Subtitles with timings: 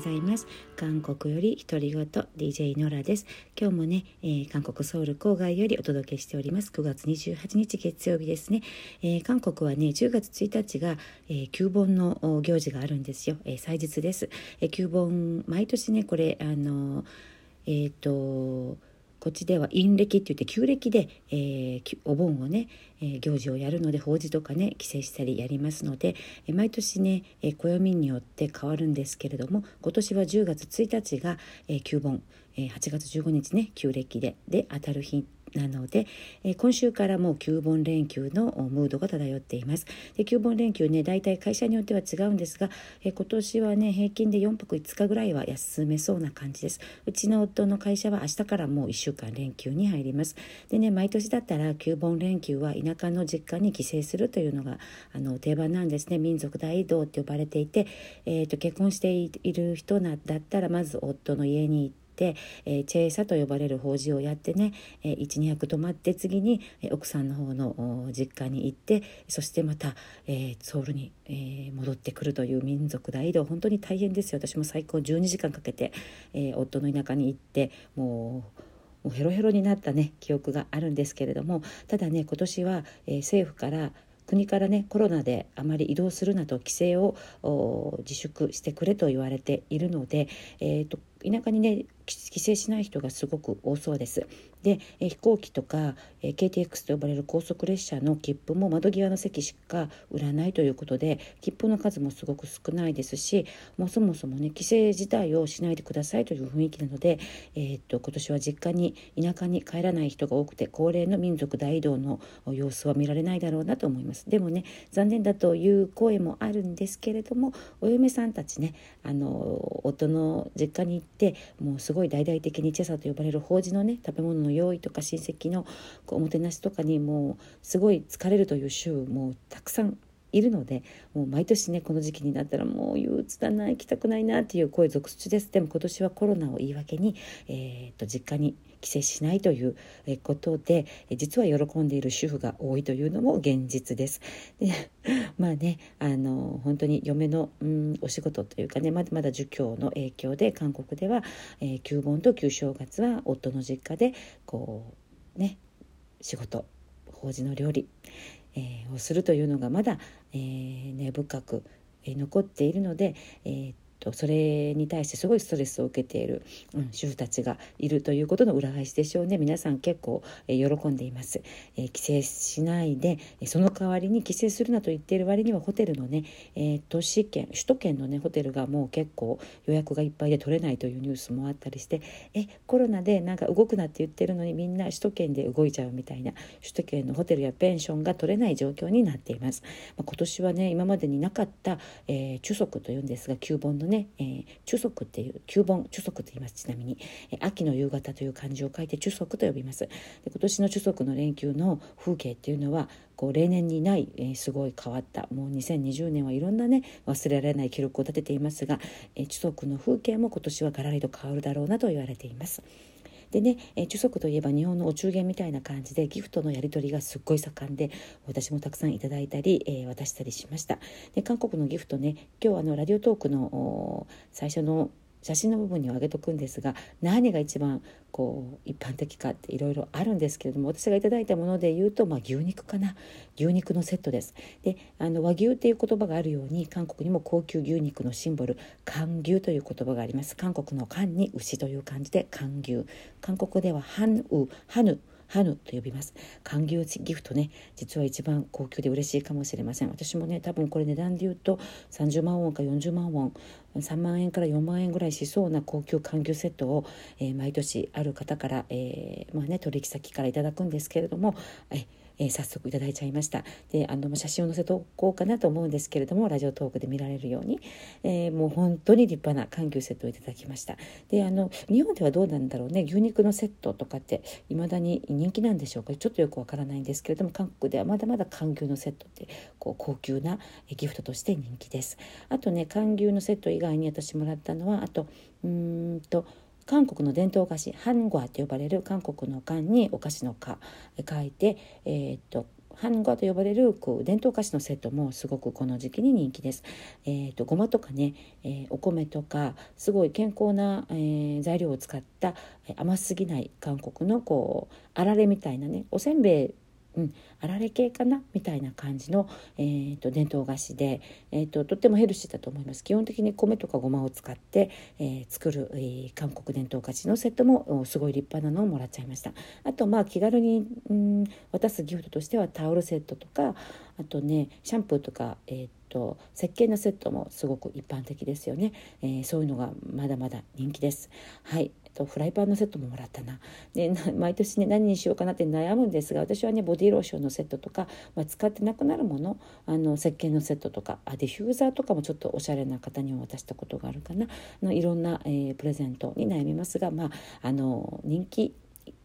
[0.00, 0.46] ざいます。
[0.76, 2.06] 韓国より独り言
[2.36, 3.26] DJ ノラです。
[3.58, 6.70] 今日もね、えー、韓国ソウル郊外よりお届けしております。
[6.70, 8.62] 9月28日月曜日ですね、
[9.02, 10.96] えー、韓国はね10月1日が、
[11.28, 17.04] えー、旧盆の行事があるんですよ、えー、祭日です、えー、旧盆毎年ねこれあの
[17.66, 18.78] えっ、と
[19.20, 22.68] こっちでは陰暦って言って旧暦で、えー、お盆をね、
[23.02, 31.36] えー、行事をやるので法事とかね帰省したりやりますので、えー、毎年ね、えー、暦によって変わるんですけれども今年は10月1日が、
[31.68, 32.22] えー、旧盆、
[32.56, 36.06] えー、8月15日ね旧暦でで当たる日なので、
[36.44, 39.86] えー、今週からもう9本連休のムードが漂っています。
[40.16, 42.70] で9本連休ね大体会社によっては違うんですが、
[43.02, 46.80] えー、今年はね平均で4泊5日ぐらいは休めそうな感じです。
[47.06, 50.36] うちの夫の会社は明日からもう1週間連休に入ります。
[50.68, 54.78] でね毎年だったら9本連休は田舎の実家に帰省するというのが
[55.12, 56.18] あの定番なんですね。
[56.18, 57.86] 民族大移動って呼ばれていて、
[58.26, 69.94] えーと、結婚している人だったらまず夫の家に行ってて、えー、チェーサと呼ばれる法事をやってね、えー、12泊泊まって次に、えー、奥さんの方の実家に行ってそしてまた、
[70.26, 73.44] えー、ソウルに、えー、戻ってくるという民族大移動。
[73.44, 74.38] 本当に大変ですよ。
[74.38, 75.92] 私も最高12時間かけて、
[76.34, 78.60] えー、夫の田舎に行ってもう
[79.02, 83.92] もうヘロヘロになったね記憶があるんですけれどもただね今年は、えー、政府から
[84.26, 87.16] 国からねコロナであまり移動するなと規制を
[88.00, 90.28] 自粛してくれと言われているので、
[90.60, 94.26] えーと田舎にね帰省しない人がすごく多そうです。
[94.62, 103.46] で、え飛行機とか、え KTX と呼ばれる高速列車の切符も窓際の席しか売らないということで切符の数もすごく少ないですし
[103.78, 107.18] もうそもそもね帰省自体をしないでくださいという雰囲気なので、
[107.54, 114.28] えー、っと今年は実家に田舎に帰らない人が多くて高齢の民族大移動の様子は見られないだろうなと思います。
[114.28, 119.30] でもね残念だという声もあるんですけれどもお嫁さんたちねあの
[119.84, 125.64] 夫の実家に行ってもうすごい大々的にチェサと呼ばれる法事のね食べ物の用意とか親戚の
[126.06, 129.98] こうおもてなしとかにもうすごい疲れるという週もたくさん
[130.32, 130.82] いるので
[131.14, 135.50] もう毎年ねこの時期になったらもう憂鬱だな行きたくないなっていう声続出です。
[135.50, 137.16] でも今年はコロナを言い訳に、
[137.48, 139.76] えー、と実家に帰省しないという
[140.22, 144.20] ことで実は喜んでいる主婦が多いというのも現実です。
[144.58, 144.90] で
[145.38, 151.22] まあねあの本当に嫁の、うん、お仕事というかねまだまだ儒教の影響で韓国では、
[151.60, 154.14] えー、旧盆と旧正月は夫の実家で
[154.46, 154.94] こ
[155.36, 155.58] うね
[156.20, 156.64] 仕事
[157.12, 157.88] 法事の料理、
[158.54, 159.98] えー、をするというのがまだ、
[160.32, 161.64] えー、根深く、
[162.04, 163.14] えー、残っているので、
[163.44, 166.42] えーとそれに対してすごいストレスを受けている、
[166.74, 169.38] うん、主婦たちがいるということの裏返しでしょうね。
[169.38, 171.42] 皆さん結構、え、喜んでいます、
[171.76, 176.24] え、帰省しないでその代わりに帰省するなと言っている割にはホテルのね、
[176.56, 182.00] え、都市圏首都圏のねホテルがもう結構予約がいっぱいで取れないというニュースもあったりして
[182.34, 189.62] えコロナでなんか動くなって言ってるのにみんな首都圏で動いちゃうみたいな首都圏のホテルやペンションが取れない状況になっています、
[189.96, 191.78] まあ、今年はね今までになかった、
[192.08, 196.96] えー、中足というんですが旧盆のね、ねえー、中足っていう旧本中足と言いますちなみに、
[197.30, 199.90] え、秋の夕方という漢字を書いて中足と呼びますで
[200.26, 208.78] 今年の中足の連休の風景っていうのはこう例年にない、えー、すごい変わったもう2020年はいろんなね忘れられない記録を立てていますが、
[209.14, 212.62] えー、中足の風景も今年はガラリと変わるだろうなと言われています。
[213.30, 217.90] でね、えー、中足といえば日本のお中元みたいな感じでギフトのやり取りがすっごい盛んで
[218.26, 220.78] 私もたくさんいただいたり、えー、渡したりしました。
[221.14, 224.90] で韓国のギフトね今日あのラジオトークの最初の
[225.22, 232.94] 写真の部分には上げとくんですが何が一番こう一般的かっていろいろあるんですけれども私がいいたもので言うと、まあ、牛肉かな。
[233.36, 234.34] 牛肉のセットです。
[234.62, 240.36] であの和牛っていう言葉があるように韓国にも高級牛肉のシンボル韓牛という言葉があります。
[240.36, 242.84] 韓国の韓に牛という感じで韓牛。
[243.20, 245.00] 韓国ではハンウハヌ。
[245.30, 246.12] ハヌと呼びます。
[246.42, 247.50] 歓迎ギフトね。
[247.76, 249.88] 実は一番高級で嬉しいかもしれません。
[249.88, 251.60] 私もね多分これ値段で言うと
[251.92, 253.32] 30万ウォンか40万ウォン
[253.76, 256.84] 3万円から4万円ぐらいしそうな高級環境セットを、
[257.20, 261.36] えー、毎年ある方から、えーまあね、取引先からいただくんですけれども、
[261.70, 261.86] え
[262.20, 263.42] えー、早速いただいちゃいました。
[263.72, 267.60] であの写真を載せておこうかなと思うんですけれどもラジオトークで見られるように、
[268.04, 270.76] えー、もう本当に立派な環境セットをいただきました。
[271.08, 272.82] であの日本ではどうなんだろうね。
[272.82, 275.94] 牛肉のセットとかっていまだに人気なんでしょうか？
[275.94, 279.26] ちょっとよくわからないんですけれども韓国ではまだまだ環牛のセットって
[279.58, 280.38] こう高級な
[280.76, 281.96] ギフトとして人気です。
[282.28, 285.06] あとね環牛のセット以外に私もらったのはあと
[285.42, 286.26] うんと
[286.70, 290.58] 韓国の伝統菓子ハンゴアと呼ばれる韓国の缶にお菓子の「か」
[291.08, 292.46] 書いて、えー、っと
[292.76, 296.62] ハンガと呼ばれるこう伝統菓子のセットもすごくこの時期に人気です。
[297.04, 298.14] えーと、ごまとかね、
[298.44, 302.34] えー、お米とかすごい健康な、えー、材料を使った
[302.76, 306.54] 甘すぎない韓国のこうあられみたいなねおせんべい
[306.96, 308.22] うん、あられ系かな？
[308.34, 309.28] みたいな感じの、
[309.58, 311.00] えーと、伝統菓子で、
[311.30, 312.82] えーと、とってもヘルシーだと思います。
[312.82, 319.32] 基本的に米とかごまを使って、えー、作る、えー、韓国伝統菓子のセットもすごい立派なのをもらっちゃいました。
[319.64, 323.54] あとまあ気軽に、うん、渡すギフトとしてはタオルセットとか
[323.98, 328.72] あとねシャンプーとか、えーと石鹸のセットもすごく一般的ですよね、
[329.02, 331.10] えー、そういうのがまだまだ人気です。
[331.42, 331.72] はい。
[331.94, 333.38] とフライパンのセットももらったな。
[333.74, 344.26] で毎年ね何にしようかなって悩むんですが私はねボディーローションのセットとか、まあ、使ってなくなるものあの石鹸のセットとかあディフューザーとかもちょっとおしゃれな方にも渡したことがあるかな。
[344.62, 347.10] のいろんな、えー、プレゼントに悩みますが、まあ、
[347.42, 348.54] あの人気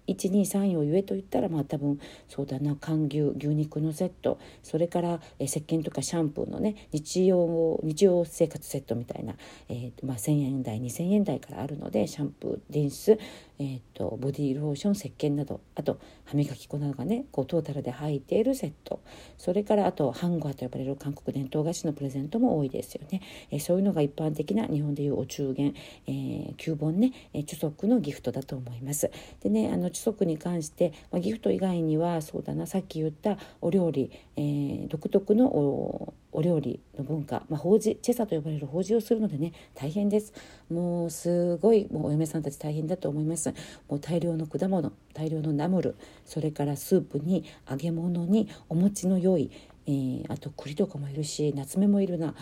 [0.07, 4.38] 1234を言えと言ったらまあ多分そうだな缶牛牛肉のセット。
[4.63, 9.36] それからえ石鹸とかシャンプーのね日用日常生活セットみたいな、
[9.69, 13.18] えーまあ、1,000円台2,000円台からあるのでシャンプーリンス、
[13.60, 19.02] えーと、ボディローション石鹸などあと歯磨き粉などがねこうトータルで入っているセット
[19.38, 23.22] それからあとハンガーと呼ばれる韓国伝統菓子のプレゼントも多いですよね、
[23.52, 25.74] えー、そういうのが一般的な日本でいうお中元、
[26.07, 29.10] えー、9本ね、えー、著足のギフトだと思います。
[29.42, 40.33] でねあの著足に関して、まあ、ギフト以外にはそうだなさっき言ったお料理、えー、独特のおお料理の文化、まあ、法事チェサと呼ばれる法事をするのでね大変です。
[40.69, 43.53] もうすごいもうお嫁さんたち大変だと思います。
[43.89, 45.95] もう大量の果物大量のナムル
[46.25, 49.51] それからスープに揚げ物にお餅の用意、
[49.88, 52.36] えー、あと栗とかもいるし夏目もいるな。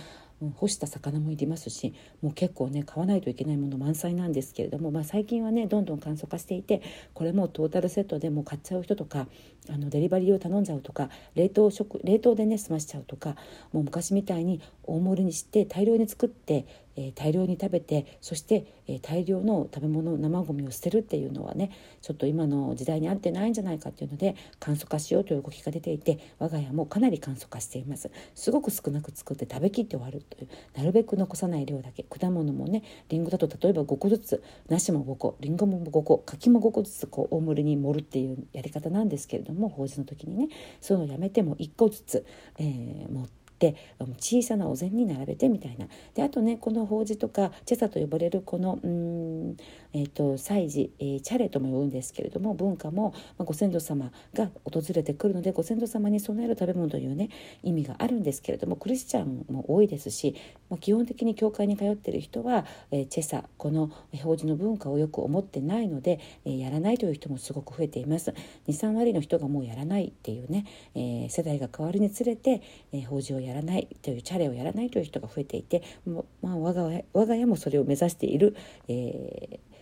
[0.51, 6.81] 干した魚もいりますしもう結構ね買わないといけないもの満載なんですけれども、まあ、最近はねどんどん簡素化していて
[7.13, 9.27] これもトータルセットでも買っちゃう人とか
[9.69, 13.35] あのデリバリーを頼んじゃうとか冷凍食冷凍でね済ましちゃうとか
[13.71, 28.09] もう昔みたいに大盛りにして大量に作ってえー、大量に食べてそして、えー、大量の食べ物生ごみを捨てるっていうのはねちょっと今の時代に合ってないんじゃないかっていうので簡素化しようという動きが出ていて我が家もかなり簡素化しています。
[28.35, 40.49] すごく少なく作って食べきって終わるというなるべく残さない量だけ果物もねりんごだと例えば5個ずつ梨も5個りんごも5個柿も5個ずつこう大盛りに盛るっていうやり方なんですけれども法事の時にね
[40.81, 42.25] そういうのをやめても1個ずつ、
[42.57, 43.75] えー、持ってって
[44.19, 45.87] 小さなお膳に並べてみたいな。
[46.13, 49.57] であとねこの法事とかチェサと呼ばれるこのうん、
[49.93, 57.29] えーと、祭事、えー、チャレとも呼ぶんですけれども文化も、まあ、ご先祖様が訪れてくるのでご先祖様に備える食べ物というね
[57.61, 60.35] 意味があるんですけれどもクリスチャンも多いですし、
[60.69, 63.91] まあ、基本的に教会に通っている人は、えー、チェサこの
[64.23, 68.33] 法事の文化をよく思ってないので、えー、やらないという人もすごく増えています。
[68.67, 72.61] 23割の人がもうやらないっていうね、えー、世代が変わるにつれて、
[72.91, 78.55] えー、法事をやらないというチャレをやらないという人が増えていて、まあ、我が家我が家もそれを目指している、
[78.87, 79.73] えー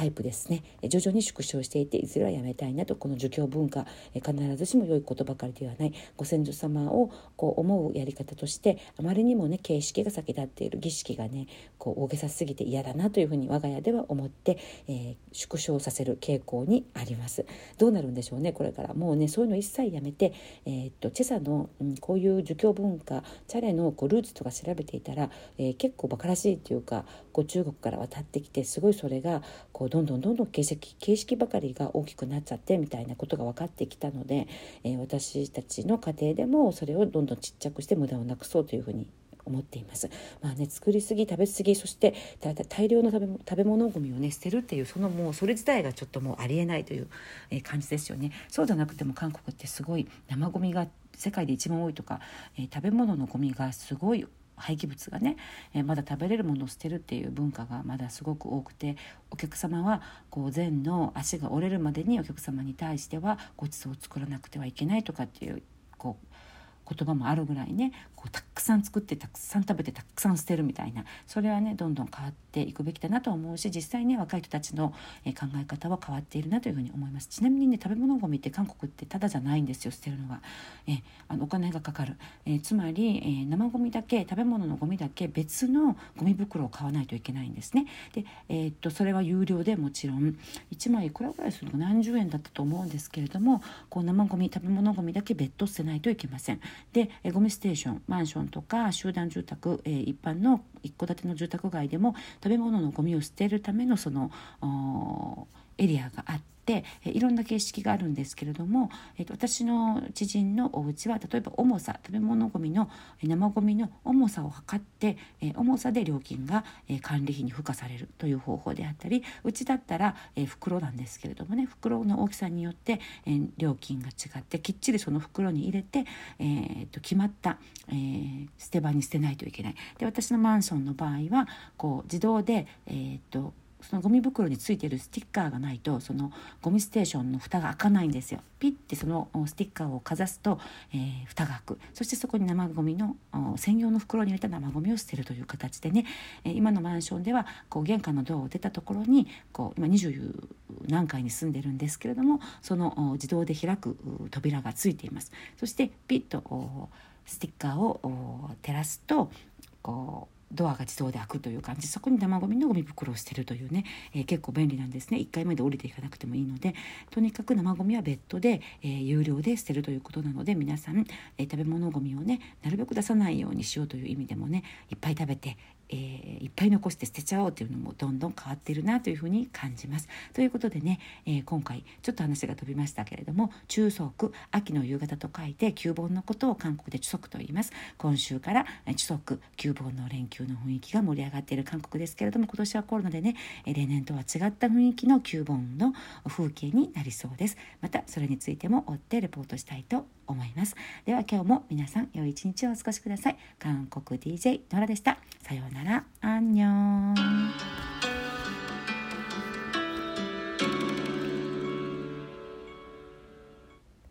[0.00, 0.62] タイプですね。
[0.88, 14.56] 徐々に縮小していていずれはやめたいなとこの儒教文化必ずしも良いことばかりではないご先祖様をこう思うやり方としてあまりにもね形式が先立っている儀式がねこう大げさすぎて嫌だなというふうに我が家では思って、
[14.88, 17.44] えー、縮小させる傾向にあります。
[17.76, 18.94] どうなるんでしょうねこれから。
[18.94, 20.32] もうねそういうの一切やめて、
[20.64, 34.48] えー、っとチェサの、うん、こういう儒教文化チャレのこうルーツとか調べていたら、えー、結構バカらしいっていうかこう中国から渡ってきてすごいそれがこうどんどんどんどん形式形式ばかりが大きくなっちゃってみたいなことが分かってきたので、
[34.84, 39.06] えー、私たちの家庭でもそれをどんどんちっちゃくして無駄をなくそうというふうに
[39.44, 40.08] 思っています。
[40.42, 42.14] まあね作りすぎ食べ過ぎそして
[42.68, 47.08] 大量の食べ食べ物ごみをね捨てるっていうそのもうそれ自体がちょっともうありえないという、
[47.50, 48.32] えー、感じですよね。
[48.48, 52.20] そうじゃなくても韓国ってすごい生ごみが世界で一番多いとか、
[52.56, 54.26] えー、食べ物のゴミがすごい
[54.60, 55.36] 廃棄物がね、
[55.74, 58.96] えー、まだ食べれるものを捨てるっていう文化がまだすごく多くて
[59.30, 65.62] お客様はこう禅の足が折れるまでにお客様に対してはごちそうを作らなくてはいけないとかっていう
[65.96, 66.26] こう
[66.90, 74.92] 言葉もあるぐらいねこうたくさん作ってたくさん食べてたくさん捨てるみたいなそれはねどんどん変わっていくべきだなと思うし実際ね若い人たちの、
[75.24, 77.28] え考え方は変わっているなというふうに思います。
[77.28, 80.42] ちなみにね食べ物ごみって韓国ってただじゃないんですよ捨てるのは、
[80.86, 87.86] えあのお金がかかる、えつまり、え生ごみだけ食べ物のゴミだけ別のゴミ袋を買わないといけないんですね。
[88.12, 90.36] で、えー、っとそれは有料でもちろん。
[90.72, 96.60] 1枚いくらぐらいするのか何十円だったと思うんですけれどもこう生ごみ食べ物ごみだけ別途捨てないといけません。
[96.92, 104.30] で、ゴミステーションマンションとか集団住宅、え一般の一戸建ての住宅街でも食べ物のゴミを捨てるためのその
[105.78, 112.88] エリアがあって、いろんな形式があるんですけれども、えー、と私の知人のお家は例えば重さ食べ物ごみの
[113.22, 126.04] 生ごみの重さを測って、え重さで料金が、え管理費に付加されるという方法であったりうちだったら、え袋なんですけれどもね袋の大きさによって、え料金が違ってきっちりその袋に入れて、
[126.38, 127.58] えー、と決まった、
[127.88, 129.74] えー、捨て場に捨てないといけない。
[129.98, 138.40] で私のマンションの場合はこう自動で、えーとそのゴミ袋についてるスティッカーがないとそのゴミステーションの蓋が開かないんですよ。
[138.58, 140.60] ピッてそのスティッカーをかざすと、
[140.92, 143.16] えー、蓋が開くそしてそこに生ゴミの
[143.56, 146.04] 専用の袋に入れた生ゴミを捨てるという形でね、
[146.44, 150.48] えー、今のマンションではこう玄関のドアを出たところにこう今20
[150.88, 153.96] 何階に住んでるんですけれどもその自動で開く
[154.30, 155.32] 扉がついています。
[155.58, 156.90] そしてピッと
[157.24, 159.30] スティッカーを照らすと
[159.82, 161.86] こうドアが自動で開くという感じ。
[161.86, 165.18] そこに生ゴミのゴミ袋を捨てるというね、えー、結構便利なんですね。
[165.18, 166.74] 1回目で降りていかなくてもいいので。
[167.10, 171.06] とにかく生ゴミは別途で、えー、有料で捨てるということなので皆さん、
[171.38, 175.56] えー、食べ物ゴミをねなるべく出さないようにしようという意味でもねいっぱい食べて、
[175.90, 180.08] えー、いっぱい残して捨てちゃおうというのもどんどん変わっているなというふうに感じます。
[180.32, 188.66] ということでね、えー、今回ちょっと話が飛びましたけれども中足秋の夕方と書いて旧盆のことを韓国で中足と言います今週から
[188.96, 195.92] 中足旧盆の連休の雰囲気が盛り上がっている韓国ですけれども今年はコロナでね例年とは違った雰囲気の旧盆の
[196.26, 200.76] 風景になりそうですまたそれについても追ってレポートしたいと思います。
[201.04, 203.36] では今日も皆さん良い一日をお過ごしください。
[203.58, 205.18] 韓国 DJ ノラでした。
[205.42, 206.04] さようなら。
[206.20, 207.99] アンニョン。